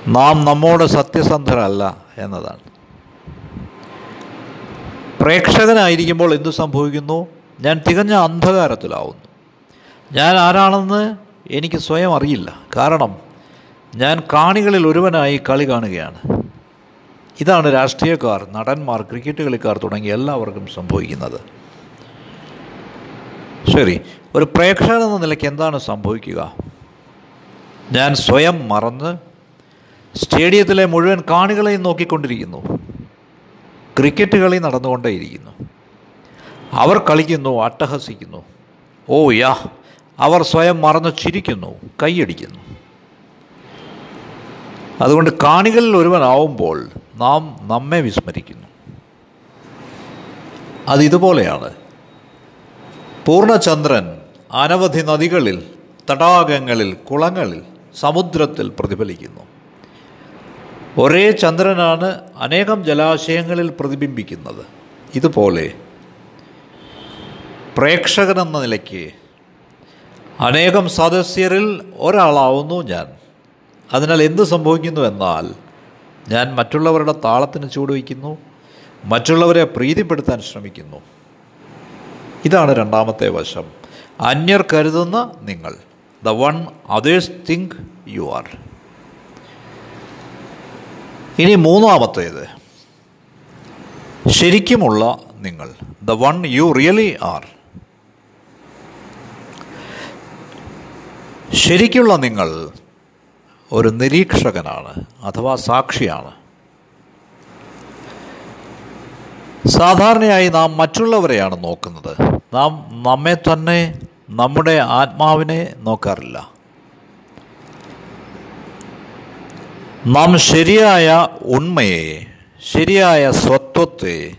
നാം 0.09 0.45
നമ്മോട് 0.45 0.85
സത്യസന്ധരല്ല 0.85 1.97
എന്നതാണ്. 2.19 2.68
പ്രേക്ഷകനായിരിക്കുമ്പോൾ 5.21 6.35
എന്തു 6.35 6.49
സംഭവിക്കുന്നു? 6.49 7.27
ഞാൻ 7.61 7.81
തികഞ്ഞ 7.89 8.13
അന്ധകാരത്തിലാവുന്നു. 8.13 9.23
ഞാൻ 10.13 10.37
ആരാണെന്ന് 10.37 11.17
എനിക്ക് 11.51 11.77
സ്വയം 11.77 12.15
അറിയില്ല. 12.15 12.61
കാരണം 12.77 13.17
ഞാൻ 13.97 14.23
കാണികളിൽ 14.33 14.87
ഒരുവനായി 14.87 15.41
കളി 15.51 15.69
കാണുകയാണ്. 15.69 16.43
ഇതാണ് 17.41 17.73
രാഷ്ട്രീയക്കാർ 17.73 18.47
നടന്മാർ 18.51 19.03
ക്രിക്കറ്റ് 19.03 19.43
കളിക്കാർ 19.43 19.79
തുടങ്ങി 19.79 20.09
എല്ലാവർക്കും 20.09 20.67
സംഭവിക്കുന്നത്. 20.67 21.41
ശരി 23.77 24.01
ഒരു 24.35 24.45
പ്രേക്ഷകൻ 24.45 25.03
എന്ന 25.03 25.17
നിലയ്ക്ക് 25.17 25.45
എന്താണ് 25.45 25.79
സംഭവിക്കുക? 25.79 26.53
ഞാൻ 27.93 28.15
സ്വയം 28.15 28.69
മറന്ന് 28.69 29.19
സ്റ്റേഡിയത്തിലെ 30.15 30.85
മുഴുവൻ 30.85 31.23
കാണികളെയും 31.31 31.83
നോക്കിക്കൊണ്ടിരിക്കുന്നു. 31.83 32.78
ക്രിക്കറ്റ് 33.99 34.37
കളി 34.37 34.59
നടന്നുകൊണ്ടേയിരിക്കുന്നു. 34.59 35.51
അവർ 36.73 36.99
കളിക്കുന്നു 36.99 37.63
അട്ടഹസിക്കുന്നു. 37.63 38.45
ഓ 39.09 39.31
യാ 39.31 39.57
അവർ 40.19 40.43
സ്വയം 40.43 40.81
മറന്നു 40.81 41.09
ചിരിക്കുന്നു 41.09 41.75
കൈയടിക്കുന്നു. 42.03 42.77
അതുകൊണ്ട് 45.01 45.31
കാണികളിൽ 45.43 45.97
ഒരുവനാവുമ്പോൾ 45.97 46.89
നാം 47.15 47.59
നമ്മെ 47.63 48.01
വിസ്മരിക്കുന്നു. 48.01 48.69
അതിതുപോലെയാണ് 50.89 51.75
പൂർണചന്ദ്രൻ 53.27 54.21
അനവധി 54.53 55.03
നദികളിൽ 55.03 55.71
തടാകങ്ങളിൽ 56.11 56.95
കുളങ്ങളിൽ 56.95 57.63
സമുദ്രത്തിൽ 58.01 58.73
പ്രതിഫലിക്കുന്നു. 58.79 59.48
ഒരേ 60.99 61.31
ചന്ദ്രനാണ് 61.31 62.21
അനേകം 62.37 62.85
ജലാശയങ്ങളിൽ 62.85 63.73
പ്രതിബിംബിക്കുന്നത്. 63.81 64.67
ഇതുപോലെ 65.15 65.73
പ്രേക്ഷകനെന്ന 67.77 68.61
നിലയ്ക്ക് 68.61 69.11
അനേകം 70.41 70.89
സദസ്യരിൽ 70.89 71.93
ഒരാളാവുന്നു 71.99 72.83
ഞാൻ. 72.83 73.07
അതിനാൽ 73.93 74.23
എന്ത് 74.23 74.43
സംഭവിക്കുന്നു 74.43 75.01
എന്നാൽ 75.01 75.55
ഞാൻ 76.29 76.55
മറ്റുള്ളവരുടെ 76.55 77.13
താളത്തിന് 77.13 77.71
ചൂടുവയ്ക്കുന്നു 77.71 78.39
മറ്റുള്ളവരെ 79.05 79.65
പ്രീതിപ്പെടുത്താൻ 79.65 80.41
ശ്രമിക്കുന്നു. 80.41 80.97
ഇതാണ് 82.45 82.77
രണ്ടാമത്തെ 82.77 83.29
വശം. 83.29 83.65
അന്യർ 84.21 84.65
കരുതുന്ന 84.73 85.33
നിങ്ങൾ. 85.43 85.75
The 86.25 86.29
one 86.29 86.67
others 86.89 87.31
think 87.51 87.77
you 88.09 88.31
are 88.35 88.68
ഇനി 91.39 91.55
മൂന്നാമത്തേത്. 91.55 92.47
ശരിക്കുമുള്ള 94.29 95.19
നിങ്ങൾ 95.37 95.71
the 96.03 96.11
one 96.11 96.47
you 96.47 96.73
really 96.73 97.17
are 97.23 97.47
ശരിക്കുള്ള 101.55 102.17
നിങ്ങൾ 102.17 102.71
ഒരു 103.73 103.89
നിരീക്ഷകനാണ് 103.89 105.05
അഥവാ 105.23 105.55
സാക്ഷിയാണ്. 105.57 106.31
സാധാരണയായി 109.69 110.49
നാം 110.49 110.77
മറ്റുള്ളവരെയാണ് 110.77 111.65
നോക്കുന്നത്. 111.65 112.41
നാം 112.55 113.03
നമ്മെ 113.07 113.35
തന്നെ 113.35 114.01
നമ്മുടെ 114.31 114.79
ആത്മാവിനെ 114.79 115.75
നോക്കാറില്ല. 115.79 116.58
നാം 120.07 120.39
ശരിയായ 120.39 121.29
ഉണ്മയെ 121.43 122.27
ശരിയായ 122.73 123.31
സ്വത്വത്തെ 123.31 124.35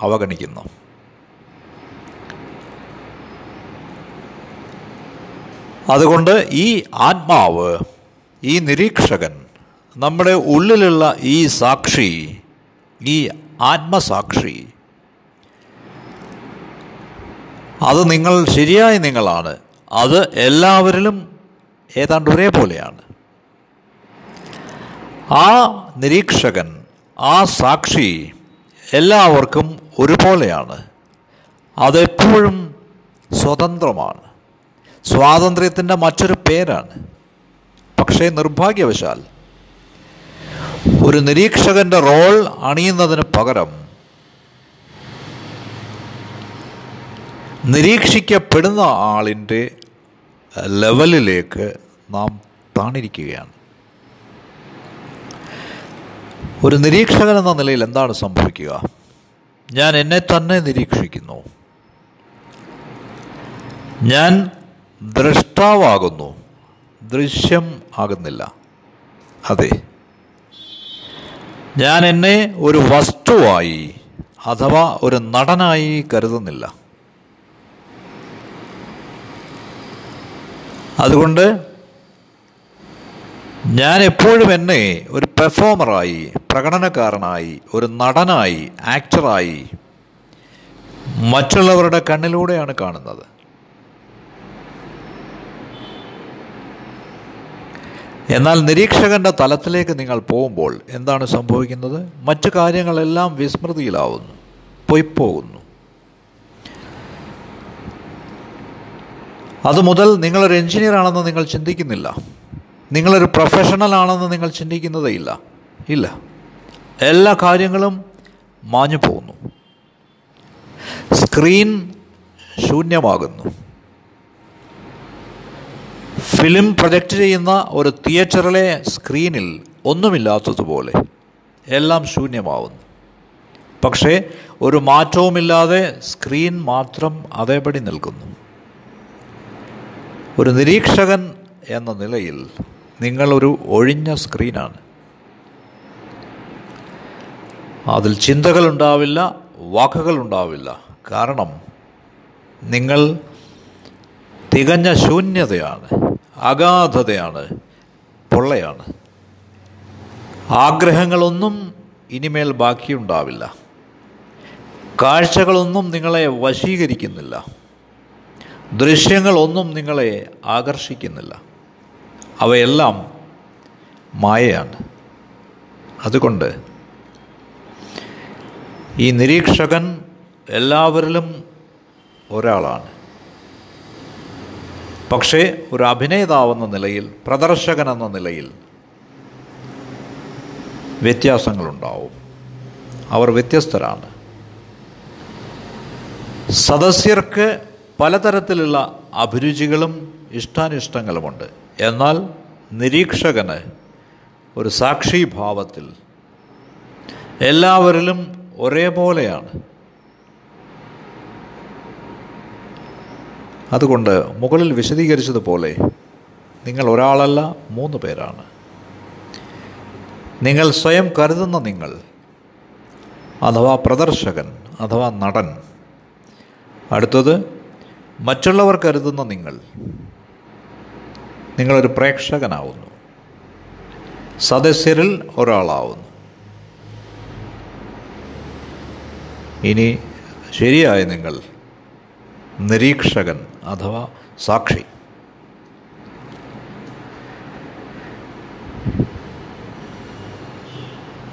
അവഗണിക്കുന്നു. 0.00 0.60
അതുകൊണ്ട് 5.90 6.48
ഈ 6.50 6.82
ആത്മാവ് 6.94 7.78
ഈ 8.44 8.58
നിരീക്ഷകൻ 8.58 9.44
നമ്മുടെ 9.96 10.30
ഉള്ളിലുള്ള 10.30 11.16
ഈ 11.22 11.46
സാക്ഷി 11.46 12.38
ഈ 13.02 13.28
ആത്മസാക്ഷി 13.60 14.66
അത് 17.82 18.10
നിങ്ങൾ 18.10 18.44
ശരിയായ 18.44 18.98
നിങ്ങളാണ്. 18.98 19.56
അത് 19.92 20.34
എല്ലാവരിലും 20.34 21.38
ഏതാണ്ട് 21.96 22.30
ഒരേപോലെയാണ്. 22.30 23.03
ആ 25.30 25.64
നിരീക്ഷകൻ 25.96 26.84
ആ 27.18 27.44
സാക്ഷി 27.44 28.32
എല്ലാവർക്കും 28.92 29.80
ഒരുപോലെയാണ്. 29.98 30.84
അതെപ്പോഴും 31.78 32.74
സ്വതന്ത്രമാണ്. 33.32 34.20
സ്വാതന്ത്ര്യത്തിന്റെ 35.04 35.94
മറ്റൊരു 35.94 36.32
പേരാണ്. 36.32 37.06
പക്ഷേ 38.00 38.28
നിർഭാഗ്യവശാൽ 38.28 39.22
ഒരു 41.06 41.18
നിരീക്ഷകന്റെ 41.18 42.00
റോൾ 42.00 42.48
അണിയുന്നതിന് 42.48 43.22
പകരം 43.22 43.88
നിരീക്ഷിക്കപ്പെടുന്ന 47.64 48.80
ആളിന്റെ 48.80 49.70
ലെവലിലേക്ക് 50.66 51.74
നാം 52.10 52.40
താണിരിക്കുകയാണ്. 52.78 53.63
ഒരു 56.64 56.76
നിരീക്ഷകൻ 56.76 57.38
എന്ന 57.38 57.52
നിലയിൽ 57.52 57.84
എന്താണ് 57.84 58.12
സംഭവിക്കുക? 58.12 58.82
ഞാൻ 59.72 59.96
എന്നെ 59.96 60.18
തന്നെ 60.18 60.60
നിരീക്ഷിക്കുന്നു. 60.60 61.42
ഞാൻ 64.02 64.50
ദ്രഷ്ടാവാകുന്നു. 65.02 66.36
ദൃശ്യം 67.02 67.82
ആകുന്നില്ല. 67.98 68.54
അതെ. 69.50 69.70
ഞാൻ 71.78 72.06
എന്നെ 72.06 72.54
ഒരു 72.56 72.78
വസ്തുവായി 72.78 73.94
അഥവാ 74.46 74.98
ഒരു 75.02 75.16
നടനായി 75.16 76.06
കരുതുന്നില്ല. 76.14 76.74
അതുകൊണ്ട് 81.00 81.73
ഞാൻ 83.66 84.02
എപ്പോഴും 84.02 84.52
എന്നെ 84.52 85.06
ഒരു 85.10 85.26
പെർഫോമറായി 85.26 86.32
പ്രകടനക്കാരനായി 86.50 87.60
ഒരു 87.74 87.86
നടനായി 87.86 88.68
ആക്ടറായി 88.84 89.68
മറ്റുള്ളവരുടെ 91.06 92.02
കണ്ണിലൂടെയാണ് 92.10 92.74
കാണുന്നത്. 92.80 93.22
എന്നാൽ 98.30 98.64
നിരീക്ഷകന്റെ 98.64 99.32
തലത്തിലേക്ക് 99.40 99.98
നിങ്ങൾ 99.98 100.18
പോകുമ്പോൾ 100.18 100.80
എന്താണ് 100.90 101.26
സംഭവിക്കുന്നത്? 101.26 102.12
മറ്റു 102.16 102.50
കാര്യങ്ങളെല്ലാം 102.56 103.36
വിസ്മൃതിയിലാവുന്നു 103.36 104.34
പൊയ്പോകുന്നു. 104.90 105.58
അതുമുതൽ 109.64 110.14
നിങ്ങളൊരു 110.14 110.54
എഞ്ചിനീയർ 110.54 110.94
ആണെന്ന് 110.94 111.26
നിങ്ങൾ 111.26 111.44
ചിന്തിക്കുന്നില്ല. 111.44 112.16
നിങ്ങളൊരു 112.94 113.24
പ്രൊഫഷണൽ 113.24 113.94
ആണെന്ന് 113.94 114.32
നിങ്ങൾ 114.32 114.48
ചിന്തിക്കുന്നതേ 114.48 115.10
ഇല്ല. 115.10 115.38
ഇല്ല. 115.88 116.20
എല്ലാ 117.00 117.36
കാര്യങ്ങളും 117.42 118.04
മാഞ്ഞു 118.64 118.96
പോകുന്നു. 118.96 119.50
സ്ക്രീൻ 121.14 121.94
ശൂന്യമാകുന്നു. 122.68 123.42
ഫിലിം 126.20 126.74
പ്രൊജക്റ്റ് 126.74 127.16
ചെയ്യുന്ന 127.16 127.66
ഒരു 127.68 127.92
തിയേറ്ററിലെ 128.06 128.82
സ്ക്രീനിൽ 128.88 129.62
ഒന്നുമില്ലാത്തതുപോലെ 129.84 130.92
എല്ലാം 131.68 132.06
ശൂന്യമാവുന്നു. 132.06 132.78
പക്ഷേ 133.84 134.22
ഒരു 134.62 134.76
മാറ്റവുമില്ലാതെ 134.76 136.00
സ്ക്രീൻ 136.02 136.62
മാത്രം 136.62 137.24
അതേപടി 137.32 137.78
നിൽക്കുന്നു. 137.78 138.36
ഒരു 140.38 140.50
നിരീക്ഷകൻ 140.50 141.34
എന്ന 141.68 141.92
നിലയിൽ 141.92 142.46
നിങ്ങളൊരു 143.00 143.58
ഒഴിഞ്ഞ 143.66 144.14
സ്ക്രീനാണ്. 144.14 144.74
അതിൽ 147.86 148.14
ചിന്തകളുണ്ടാവില്ല 148.14 149.34
വാക്കുകളുണ്ടാവില്ല. 149.56 150.80
കാരണം 151.10 151.60
നിങ്ങൾ 152.62 153.18
തികഞ്ഞ 154.54 154.92
ശൂന്യതയാണ് 154.92 156.16
അഗാധതയാണ് 156.36 157.48
പൊള്ളയാണ്. 158.34 158.82
ആഗ്രഹങ്ങളൊന്നും 160.50 161.74
ഇനിമേൽ 162.10 162.52
ബാക്കിയുണ്ടാവില്ല. 162.52 163.54
കാഴ്ചകളൊന്നും 165.02 165.90
നിങ്ങളെ 165.90 166.26
വശീകരിക്കുന്നില്ല. 166.26 167.44
ദൃശ്യങ്ങളൊന്നും 168.72 169.74
നിങ്ങളെ 169.74 170.26
ആകർഷിക്കുന്നില്ല. 170.44 171.53
അവയെല്ലാം 172.40 173.12
മായയാണ്. 174.14 174.76
അതുകൊണ്ട് 176.04 176.60
ഈ 178.98 179.10
നിരീക്ഷകൻ 179.10 180.02
എല്ലാവരിലും 180.48 181.44
ഒരാളാണ്. 182.30 182.94
പക്ഷേ 185.12 185.66
ഒരു 185.72 185.82
അഭിനേതാവെന്ന 185.82 186.66
നിലയിൽ 186.66 187.14
പ്രദർശകൻ 187.26 187.90
എന്ന 187.90 188.08
നിലയിൽ 188.08 188.50
വ്യത്യാസങ്ങളുണ്ടാവും. 191.02 192.10
അവർ 193.10 193.30
വ്യത്യസ്തരാണ്. 193.30 194.14
സദസ്യർക്ക് 196.52 197.62
പലതരത്തിലുള്ള 198.00 198.98
അഭിരുചികളും 199.14 200.14
ഇഷ്ടാനിഷ്ടങ്ങളുമുണ്ട്. 200.32 201.63
എന്നാൽ 201.80 202.28
നിരീക്ഷകന് 202.72 203.70
ഒരു 204.56 204.68
സാക്ഷിഭാവത്തിൽ 204.68 205.88
എല്ലാവരിലും 207.40 208.50
ഒരേപോലെയാണ്. 208.58 209.48
അതുകൊണ്ട് 213.72 214.38
മുകളിൽ 214.38 214.72
വിശദീകരിച്ചതുപോലെ 214.72 215.76
നിങ്ങൾ 216.66 216.90
ഒരാളല്ല 216.90 217.56
മൂന്ന് 217.70 217.98
പേരാണ്. 217.98 218.42
നിങ്ങൾ 220.42 220.70
സ്വയം 220.70 221.10
കരുതുന്ന 221.18 221.58
നിങ്ങൾ 221.58 222.00
അഥവാ 223.42 223.76
പ്രദർശകൻ 223.76 224.58
അഥവാ 224.80 225.10
നടൻ. 225.10 225.62
അടുത്തത് 226.92 227.62
മറ്റുള്ളവർ 228.20 228.80
കരുതുന്ന 228.84 229.22
നിങ്ങൾ 229.22 229.60
നിങ്ങളൊരു 231.58 231.86
പ്രേക്ഷകനാവുന്നു. 231.86 232.86
സദസ്യരിൽ 234.38 235.30
ഒരാളാവുന്നു. 235.36 236.04
ഇനി 239.64 239.98
ശരിയായ 240.52 241.04
നിങ്ങൾ 241.04 241.40
നിരീക്ഷകൻ 242.60 243.46
അഥവാ 243.64 244.08
സാക്ഷി. 244.38 244.84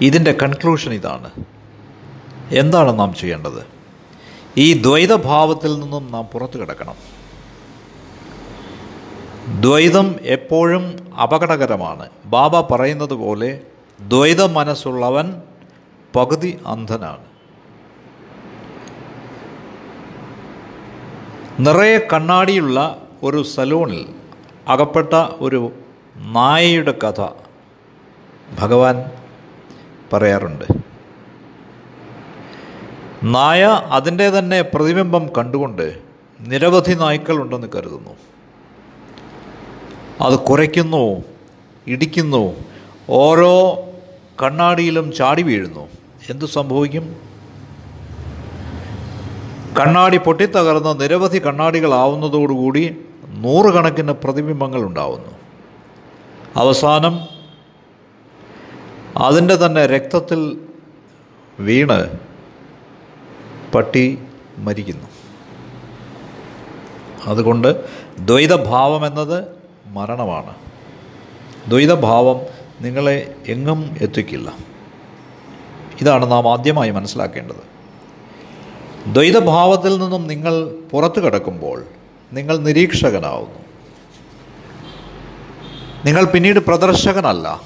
ഇതിന്റെ 0.02 0.32
കൺക്ലൂഷൻ 0.32 0.94
ഇതാണ്. 0.94 1.30
എന്താണ് 2.52 3.00
നാം 3.00 3.14
ചെയ്യേണ്ടത്? 3.14 3.68
ഈ 4.58 4.82
ദ്വൈതഭാവത്തിൽ 4.82 5.80
നിന്നും 5.80 6.12
നാം 6.12 6.24
പുറത്തു 6.24 6.58
കിടക്കണം 6.58 7.21
ദ്വൈതം 9.60 10.16
എപ്പോഴും 10.22 11.14
അപകടകരമാണ്. 11.22 12.10
ബാബ 12.26 12.62
പറയുന്നത് 12.62 13.14
പോലെ 13.14 13.62
ദ്വൈത 14.08 14.44
മനസ്സുള്ളവൻ 14.44 15.42
പകുതി 16.16 16.60
അന്ധനാണ്. 16.68 17.26
നിറയെ 21.60 22.08
കണ്ണാടിയുള്ള 22.14 23.02
ഒരു 23.24 23.44
സലൂണിൽ 23.44 24.06
അകപ്പെട്ട 24.68 25.14
ഒരു 25.40 25.72
നായയുടെ 26.16 26.92
കഥ 26.92 27.28
ഭഗവാൻ 28.60 29.06
പറയാറുണ്ട്. 30.14 30.66
നായ 33.24 33.64
അതിന്റെ 33.66 34.30
തന്നെ 34.30 34.62
പ്രതിബിംബം 34.62 35.28
കണ്ടുകൊണ്ട് 35.38 36.00
നിരവധി 36.40 36.94
നായ്ക്കളുണ്ടെന്ന് 36.94 37.68
കരുതുന്നു. 37.76 38.31
അത് 40.22 40.36
കുറയ്ക്കുന്നു 40.40 41.24
ഇടിക്കുന്നു 41.88 42.44
ഓരോ 43.10 43.54
കണ്ണാടിയിലും 44.44 45.12
ചാടി 45.12 45.42
വീഴുന്നു. 45.42 45.84
എന്തു 46.30 46.46
സംഭവിക്കും? 46.46 47.06
കണ്ണാടി 49.80 50.18
പൊട്ടിത്തകർന്ന് 50.18 51.02
നിരവധി 51.02 51.40
കണ്ണാടികളാവുന്നതോടുകൂടി 51.40 52.84
നൂറുകണക്കിന് 53.44 54.12
പ്രതിബിംബങ്ങൾ 54.12 54.82
ഉണ്ടാവുന്നു. 54.84 55.32
അവസാനം 56.56 57.16
അതിന്റെ 59.18 59.56
തന്നെ 59.66 59.86
രക്തത്തിൽ 59.86 60.58
വീണ് 61.60 62.00
പട്ടി 63.76 64.06
മരിക്കുന്നു. 64.58 65.08
അതുകൊണ്ട് 67.28 67.70
ദ്വൈതഭാവം 68.20 69.06
എന്നത് 69.06 69.61
മരണമാണ്. 69.92 70.56
ദ്വൈതഭാവം 71.68 72.42
നിങ്ങളെ 72.82 73.36
എങ്ങും 73.48 73.98
എത്തിക്കില്ല. 74.02 74.54
ഇതാണ് 76.02 76.32
നാം 76.32 76.52
ആദ്യമായി 76.52 76.92
മനസ്സിലാക്കേണ്ടത്. 76.92 77.72
ദ്വൈതഭാവത്തിൽ 79.08 79.98
നിന്നും 79.98 80.28
നിങ്ങൾ 80.28 80.76
പുറത്തു 80.92 81.20
കിടക്കുമ്പോൾ 81.20 81.86
നിങ്ങൾ 82.34 82.58
നിരീക്ഷകനാവുന്നു. 82.58 83.60
നിങ്ങൾ 86.06 86.26
പിന്നീട് 86.26 86.60
പ്രദർശകനല്ല. 86.60 87.62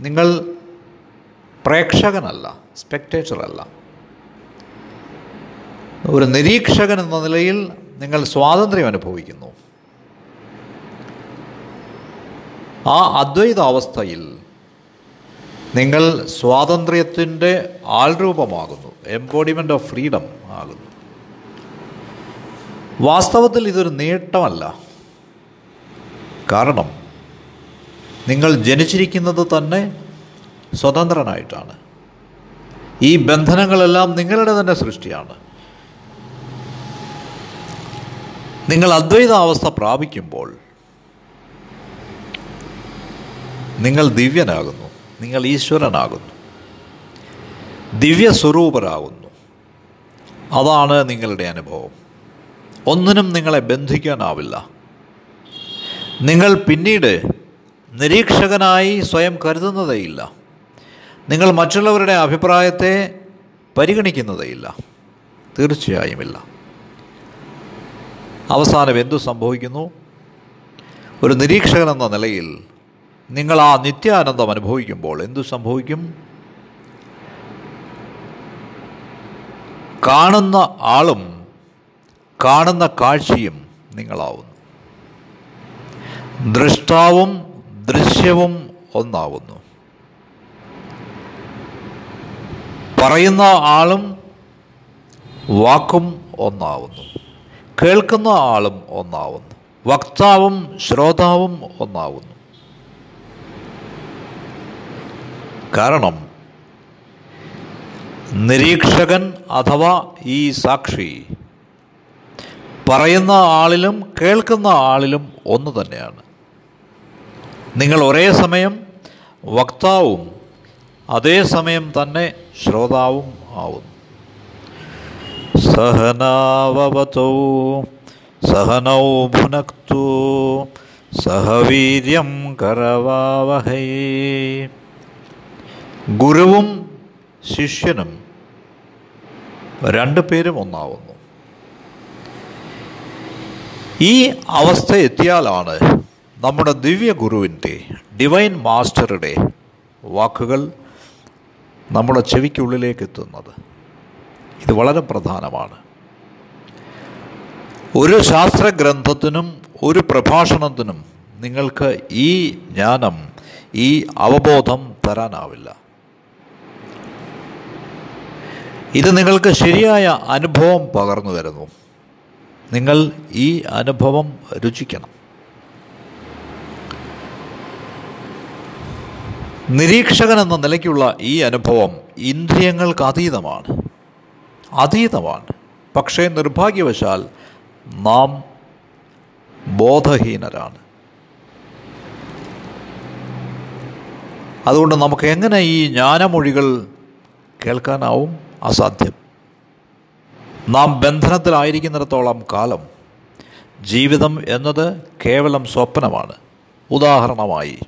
നിങ്ങൾ 0.00 0.40
പ്രേക്ഷകനല്ല 1.66 2.58
സ്പെക്ടേറ്ററല്ല 2.76 3.66
ഒരു 6.06 6.24
നിരീക്ഷകൻ 6.24 7.00
എന്ന 7.00 7.22
നിലയിൽ 7.22 7.72
നിങ്ങൾ 7.98 8.24
സ്വാതന്ത്ര്യം 8.24 8.86
അനുഭവിക്കുന്നു. 8.86 9.46
ആ 12.86 13.20
അദ്വൈതാവസ്ഥയിൽ 13.20 14.38
നിങ്ങൾ 15.74 16.26
സ്വാതന്ത്ര്യത്തിന്റെ 16.26 17.76
ആൾരൂപമാകുന്നു. 17.86 18.92
എംബോഡിമെന്റ് 19.06 19.72
ഓഫ് 19.72 19.86
ഫ്രീഡം 19.86 20.22
ആകുന്നു. 20.46 20.90
വാസ്തവത്തിൽ 23.00 23.68
ഇതൊരു 23.68 23.88
നേട്ടമല്ല. 23.88 24.78
കാരണം 26.52 26.90
നിങ്ങൾ 28.28 28.62
ജനിച്ചിരിക്കുന്നത് 28.62 29.46
തന്നെ 29.58 30.04
സ്വതന്ത്രനായിട്ടാണ്. 30.74 31.72
ഈ 33.02 33.16
ബന്ധനങ്ങളെല്ലാം 33.16 34.16
നിങ്ങളുടെ 34.16 34.60
തന്നെ 34.60 34.74
സൃഷ്ടിയാണ്. 34.74 35.34
നിങ്ങൾ 38.70 38.92
അദ്വൈതാവസ്ഥ 38.92 39.66
പ്രാപിക്കുമ്പോൾ 39.66 40.56
നിങ്ങൾ 43.80 44.08
ദിവ്യനാകുന്നു. 44.08 44.90
നിങ്ങൾ 45.20 45.46
ഈശ്വരനാകുന്നു. 45.46 46.30
ദിവ്യസ്വരൂപരാകുന്നു. 48.00 49.28
അതാണ് 50.52 51.10
നിങ്ങളുടെ 51.10 51.44
അനുഭവം. 51.44 51.90
ഒന്നിനും 52.86 53.32
നിങ്ങളെ 53.32 53.58
ബന്ധിക്കാനാവില്ല. 53.58 54.68
നിങ്ങൾ 56.22 56.54
പിന്നീട് 56.54 57.22
നിരീക്ഷകനായി 57.92 59.00
സ്വയം 59.00 59.38
കരുതുന്നതേയില്ല. 59.44 60.32
നിങ്ങൾ 61.28 61.50
മറ്റുള്ളവരുടെ 61.50 62.12
അഭിപ്രായത്തെ 62.12 63.14
പരിഗണിക്കുന്നതേയില്ല. 63.78 64.76
തീർച്ചയായുമില്ല. 65.58 66.44
അവസാനം 68.50 69.00
എന്തു 69.00 69.16
സംഭവിക്കുന്നു? 69.16 69.90
ഒരു 71.22 71.34
നിരീക്ഷകൻ 71.34 71.90
എന്ന 71.90 72.08
നിലയിൽ 72.08 72.58
നിങ്ങൾ 73.30 73.60
ആ 73.60 73.76
നിത്യാനന്ദം 73.76 74.50
അനുഭവിക്കുമ്പോൾ 74.50 75.22
എന്തു 75.22 75.40
സംഭവിക്കും? 75.40 76.14
കാണുന്ന 80.06 80.76
ആളും 80.80 81.46
കാണുന്ന 82.44 82.86
കാഴ്ചയും 82.86 83.68
നിങ്ങളാവുന്നു. 83.94 84.50
ദൃഷ്ടാവും 86.52 87.62
ദൃശ്യവും 87.88 88.70
ഒന്നാവുന്നു. 88.94 89.62
പറയുന്ന 93.02 93.42
ആളും 93.56 94.16
വാക്കും 95.50 96.32
ഒന്നാവുന്നു. 96.38 97.02
കേൾക്കുന്ന 97.82 98.28
ആളും 98.28 98.82
ഒന്നാവുന്നു. 98.88 99.54
വക്താവും 99.86 100.78
ശ്രോതാവും 100.78 101.62
ഒന്നാവുന്നു. 101.80 102.39
കാരണം 105.76 106.28
നിരീക്ഷകൻ 108.32 109.32
അഥവാ 109.50 110.06
ഈ 110.24 110.50
സാക്ഷി 110.50 111.26
പറയുന്ന 112.90 113.30
ആളിലും 113.30 114.12
കേൾക്കുന്ന 114.22 114.66
ആളിലും 114.66 115.32
ഒന്ന് 115.46 115.70
തന്നെയാണ്. 115.70 116.22
നിങ്ങൾ 117.76 118.04
ഒരേ 118.04 118.32
സമയം 118.32 118.80
വക്താവും 119.44 120.30
അതേസമയം 121.10 121.92
തന്നെ 122.02 122.32
ശ്രോതാവും 122.64 123.32
ആവുന്നു. 123.50 123.90
സഹനാവതോ 125.70 127.28
സഹനൗ 128.44 129.26
ഭുനക്തു 129.26 130.04
സഹവീര്യം 131.20 132.56
കരവാവഹൈ. 132.62 133.86
ഗുരുവും 136.16 136.98
ശിഷ്യനും 137.52 138.24
രണ്ടു 139.84 140.20
പേരും 140.20 140.58
ഒന്നാവുന്നു. 140.58 141.12
ഈ 144.00 144.28
അവസ്ഥ 144.48 144.92
എത്തിയാലാണ് 144.92 146.02
നമ്മുടെ 146.38 146.72
ദിവ്യ 146.72 147.12
ഗുരുവിന്റെ 147.12 147.84
ഡിവൈൻ 148.20 148.56
മാസ്റ്ററുടെ 148.56 149.34
വാക്കുകൾ 150.04 150.72
നമ്മുടെ 151.92 152.20
ചെവിക്കുള്ളിലേക്ക് 152.20 153.02
എത്തുന്നത്. 153.02 153.60
ഇത് 154.62 154.72
വളരെ 154.72 155.00
പ്രധാനമാണ്. 155.00 155.76
ഒരു 157.96 158.22
ശാസ്ത്രഗ്രന്ഥത്തിനും 158.22 159.60
ഒരു 159.82 159.98
പ്രഭാഷണത്തിനും 159.98 161.04
നിങ്ങൾക്ക് 161.38 162.00
ഈ 162.10 162.50
ജ്ഞാനം 162.50 163.28
ഈ 163.74 164.06
അവബോധം 164.18 164.94
തരാനാവില്ല. 165.08 165.89
ഇത് 168.94 169.16
നിങ്ങൾക്ക് 169.16 169.52
ശരിയായ 169.52 170.18
അനുഭവം 170.28 170.86
പകർന്നു 170.86 171.30
തരുന്നു. 171.30 171.66
നിങ്ങൾ 172.72 173.10
ഈ 173.32 173.60
അനുഭവം 173.60 174.38
രുചിക്കണം. 174.64 175.08
നിരീക്ഷകൻ 179.70 180.40
എന്ന 180.40 180.56
നിലയ്ക്കുള്ള 180.56 181.16
ഈ 181.20 181.38
അനുഭവം 181.38 181.96
ഇന്ദ്രിയങ്ങൾക്ക് 182.18 183.04
അതീതമാണ്. 183.04 183.82
അതീതമാണ്. 184.72 185.46
പക്ഷേ 185.96 186.28
നിർഭാഗ്യവശാൽ 186.28 187.24
നാം 187.94 188.44
ബോധഹീനരാണ്. 189.66 190.78
അതുകൊണ്ട് 194.66 194.94
നമുക്ക് 194.94 195.26
എങ്ങനെ 195.26 195.58
ഈ 195.58 195.86
ജ്ഞാനമൊഴികൾ 195.86 196.86
കേൾക്കാനാവും? 197.66 198.49
അസാധ്യം. 198.62 199.12
നാം 200.68 201.00
ബന്ധനത്തിലായിരിക്കുന്നിടത്തോളം 201.00 202.42
കാലം 202.52 202.78
ജീവിതം 203.82 204.42
എന്നത് 204.48 205.02
കേവലം 205.26 205.64
സ്വപ്നമാണ്. 205.64 206.32
ഉദാഹരണമായി 206.90 207.78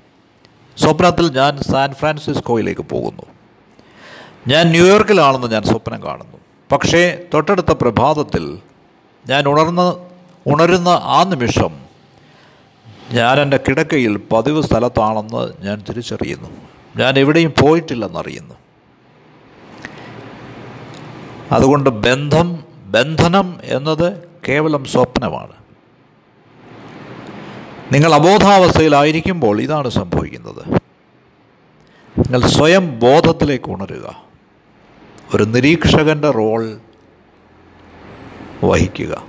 സ്വപ്നത്തിൽ 0.76 1.32
ഞാൻ 1.32 1.58
സാൻ 1.58 1.94
ഫ്രാൻസിസ്കോയിലേക്ക് 1.94 2.80
പോകുന്നു. 2.80 3.22
ഞാൻ 4.48 4.66
ന്യൂയോർക്കിലാണെന്ന് 4.66 5.46
ഞാൻ 5.46 5.62
സ്വപ്നം 5.62 6.02
കാണുന്നു. 6.02 6.38
പക്ഷേ 6.72 7.24
തൊട്ടടുത്ത 7.34 7.66
പ്രഭാതത്തിൽ 7.66 8.58
ഞാൻ 9.28 9.48
ഉണർന്ന് 9.48 9.92
ഉണരുന്ന 10.46 10.88
ആ 10.88 11.24
നിമിഷം 11.24 11.80
ഞാൻ 13.10 13.40
എന്റെ 13.40 13.56
കിടക്കയിൽ 13.56 14.16
പതിവ് 14.32 14.62
സ്ഥലത്താണെന്ന് 14.62 15.64
ഞാൻ 15.64 15.84
തിരിച്ചറിയുന്നു. 15.88 16.48
ഞാൻ 16.96 17.18
എവിടെയും 17.18 17.54
പോയിട്ടില്ലെന്നറിയുന്നു. 17.60 18.54
അതുകൊണ്ട് 21.52 21.90
ബന്ധം 21.90 22.64
ബന്ധനം 22.84 23.58
എന്നത് 23.62 24.28
കേവലം 24.48 24.84
സ്വപ്നമാണ്. 24.84 25.52
നിങ്ങൾ 27.92 28.14
അബോധാവസ്ഥയിലായിരിക്കുമ്പോൾ 28.14 29.60
ഇതാണ് 29.60 29.88
സംഭവിക്കുന്നത്. 29.88 30.74
നിങ്ങൾ 32.18 32.40
സ്വയം 32.46 32.98
ബോധത്തിലേക്ക് 32.98 33.70
ഉണരുക. 33.70 34.24
ഒരു 35.34 35.42
നിരീക്ഷകന്റെ 35.42 36.30
റോൾ 36.30 36.80
വഹിക്കുക. 38.64 39.24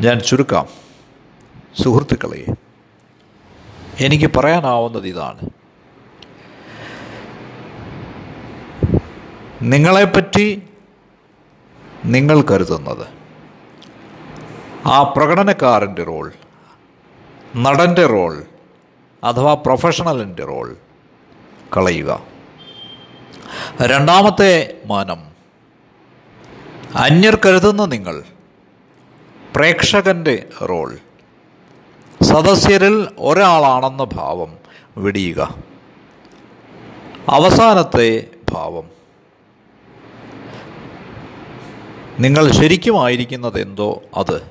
ഞാൻ 0.00 0.20
ചുരുക്കാം. 0.20 0.66
സുഹൃത്തുക്കളെ 1.82 2.46
എനിക്ക് 4.00 4.30
പറയാനാവുന്നത് 4.36 5.06
ഇതാണ്. 5.06 5.50
നിങ്ങളെപ്പറ്റി 9.62 10.62
നിങ്ങൾ 12.04 12.42
കരുതുന്നത്. 12.42 13.06
ആ 14.86 15.02
പ്രകടനക്കാരന്റെ 15.02 16.02
റോൾ 16.02 16.32
നടന്റെ 17.56 18.06
റോൾ 18.06 18.44
അഥവാ 19.24 19.54
പ്രൊഫഷണലിന്റെ 19.54 20.44
റോൾ 20.44 20.76
കളയുക. 21.76 22.20
രണ്ടാമത്തെ 23.82 24.80
മാനം 24.86 25.18
അന്യർ 26.94 27.38
കരുതുന്ന 27.46 27.84
നിങ്ങൾ 27.84 28.22
പ്രേക്ഷകന്റെ 29.56 30.48
റോൾ 30.62 30.98
സദസ്യരിൽ 32.22 33.08
ഒരാളാണെന്ന 33.18 34.04
ഭാവം 34.04 34.58
വെടിയുക. 34.96 35.54
അവസാനത്തെ 37.28 38.26
ഭാവം 38.52 39.03
നിങ്ങൾ 42.18 42.50
ശരിക്കുമായിരിക്കുന്നത് 42.50 43.60
എന്തോ 43.60 44.02
അത്. 44.16 44.50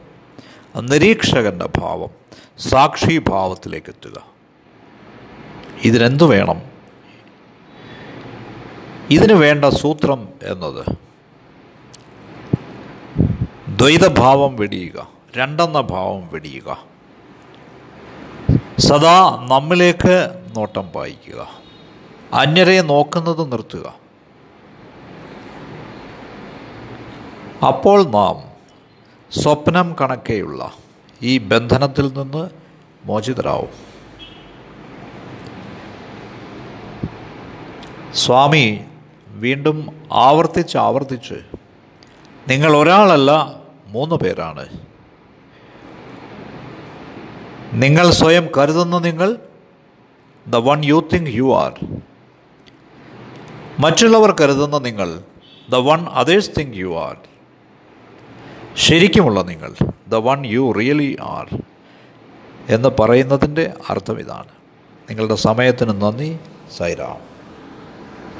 നിരീക്ഷകന്റെ 0.80 1.70
ഭാവം 1.78 2.10
സാക്ഷിഭാവത്തിലേക്ക് 2.60 3.90
എത്തുക. 3.90 4.26
ഇതിനെന്തു 5.84 6.24
വേണം? 6.24 6.62
ഇതിന് 9.10 9.34
വേണ്ട 9.34 9.66
സൂത്രം 9.66 10.30
എന്നത്. 10.44 10.86
ദ്വൈതഭാവം 13.68 14.56
വെടിയുക 14.56 15.08
രണ്ടെന്ന 15.38 15.82
ഭാവം 15.82 16.30
വെടിയുക. 16.34 16.86
സദാ 18.80 19.46
നമ്മിലേക്ക് 19.50 20.44
നോട്ടം 20.58 20.90
പായിക്കുക. 20.90 21.50
അന്യരെ 22.34 22.82
നോക്കുന്നത് 22.82 23.52
നിർത്തുക. 23.52 24.03
അപ്പോൾ 27.68 28.04
നാം 28.04 28.38
സ്വപ്നം 29.42 29.96
കണക്കെയുള്ള 30.02 30.74
ഈ 31.22 31.38
ബന്ധനത്തിൽ 31.38 32.14
നിന്ന് 32.14 32.50
മോചിതരാവും. 33.06 33.74
സ്വാമി 38.14 38.80
വീണ്ടും 39.28 40.08
ആവർത്തിച്ച് 40.12 40.78
ആവർത്തിച്ച് 40.78 41.38
നിങ്ങൾ 42.48 42.78
ഒരാളല്ല 42.78 43.32
മൂന്ന് 43.88 44.16
പേരാണ്. 44.16 44.66
നിങ്ങൾ 47.74 48.12
സ്വയം 48.12 48.48
കരുതുന്ന 48.58 48.98
നിങ്ങൾ 48.98 49.38
the 50.48 50.56
one 50.56 50.86
you 50.86 51.10
think 51.14 51.30
you 51.30 51.56
are 51.56 51.74
മറ്റുള്ളവർ 53.80 54.32
കരുതുന്ന 54.32 54.78
നിങ്ങൾ 54.78 55.24
the 55.70 55.76
one 55.76 56.06
others 56.06 56.52
think 56.60 56.78
you 56.78 57.00
are 57.00 57.18
ശരിക്കുമുള്ള 58.78 59.42
നിങ്ങൾ 59.42 59.74
the 60.08 60.16
one 60.16 60.46
you 60.46 60.72
really 60.72 61.18
are 61.22 61.62
എന്ന് 62.70 62.90
പറയുന്നതിന്റെ 63.00 63.74
അർത്ഥം 63.90 64.20
ഇതാണ്. 64.20 64.48
നിങ്ങളുടെ 65.10 65.36
സമയത്തിന് 65.36 66.02
നന്ദി 66.02 66.38
സൈറാം. 66.78 67.33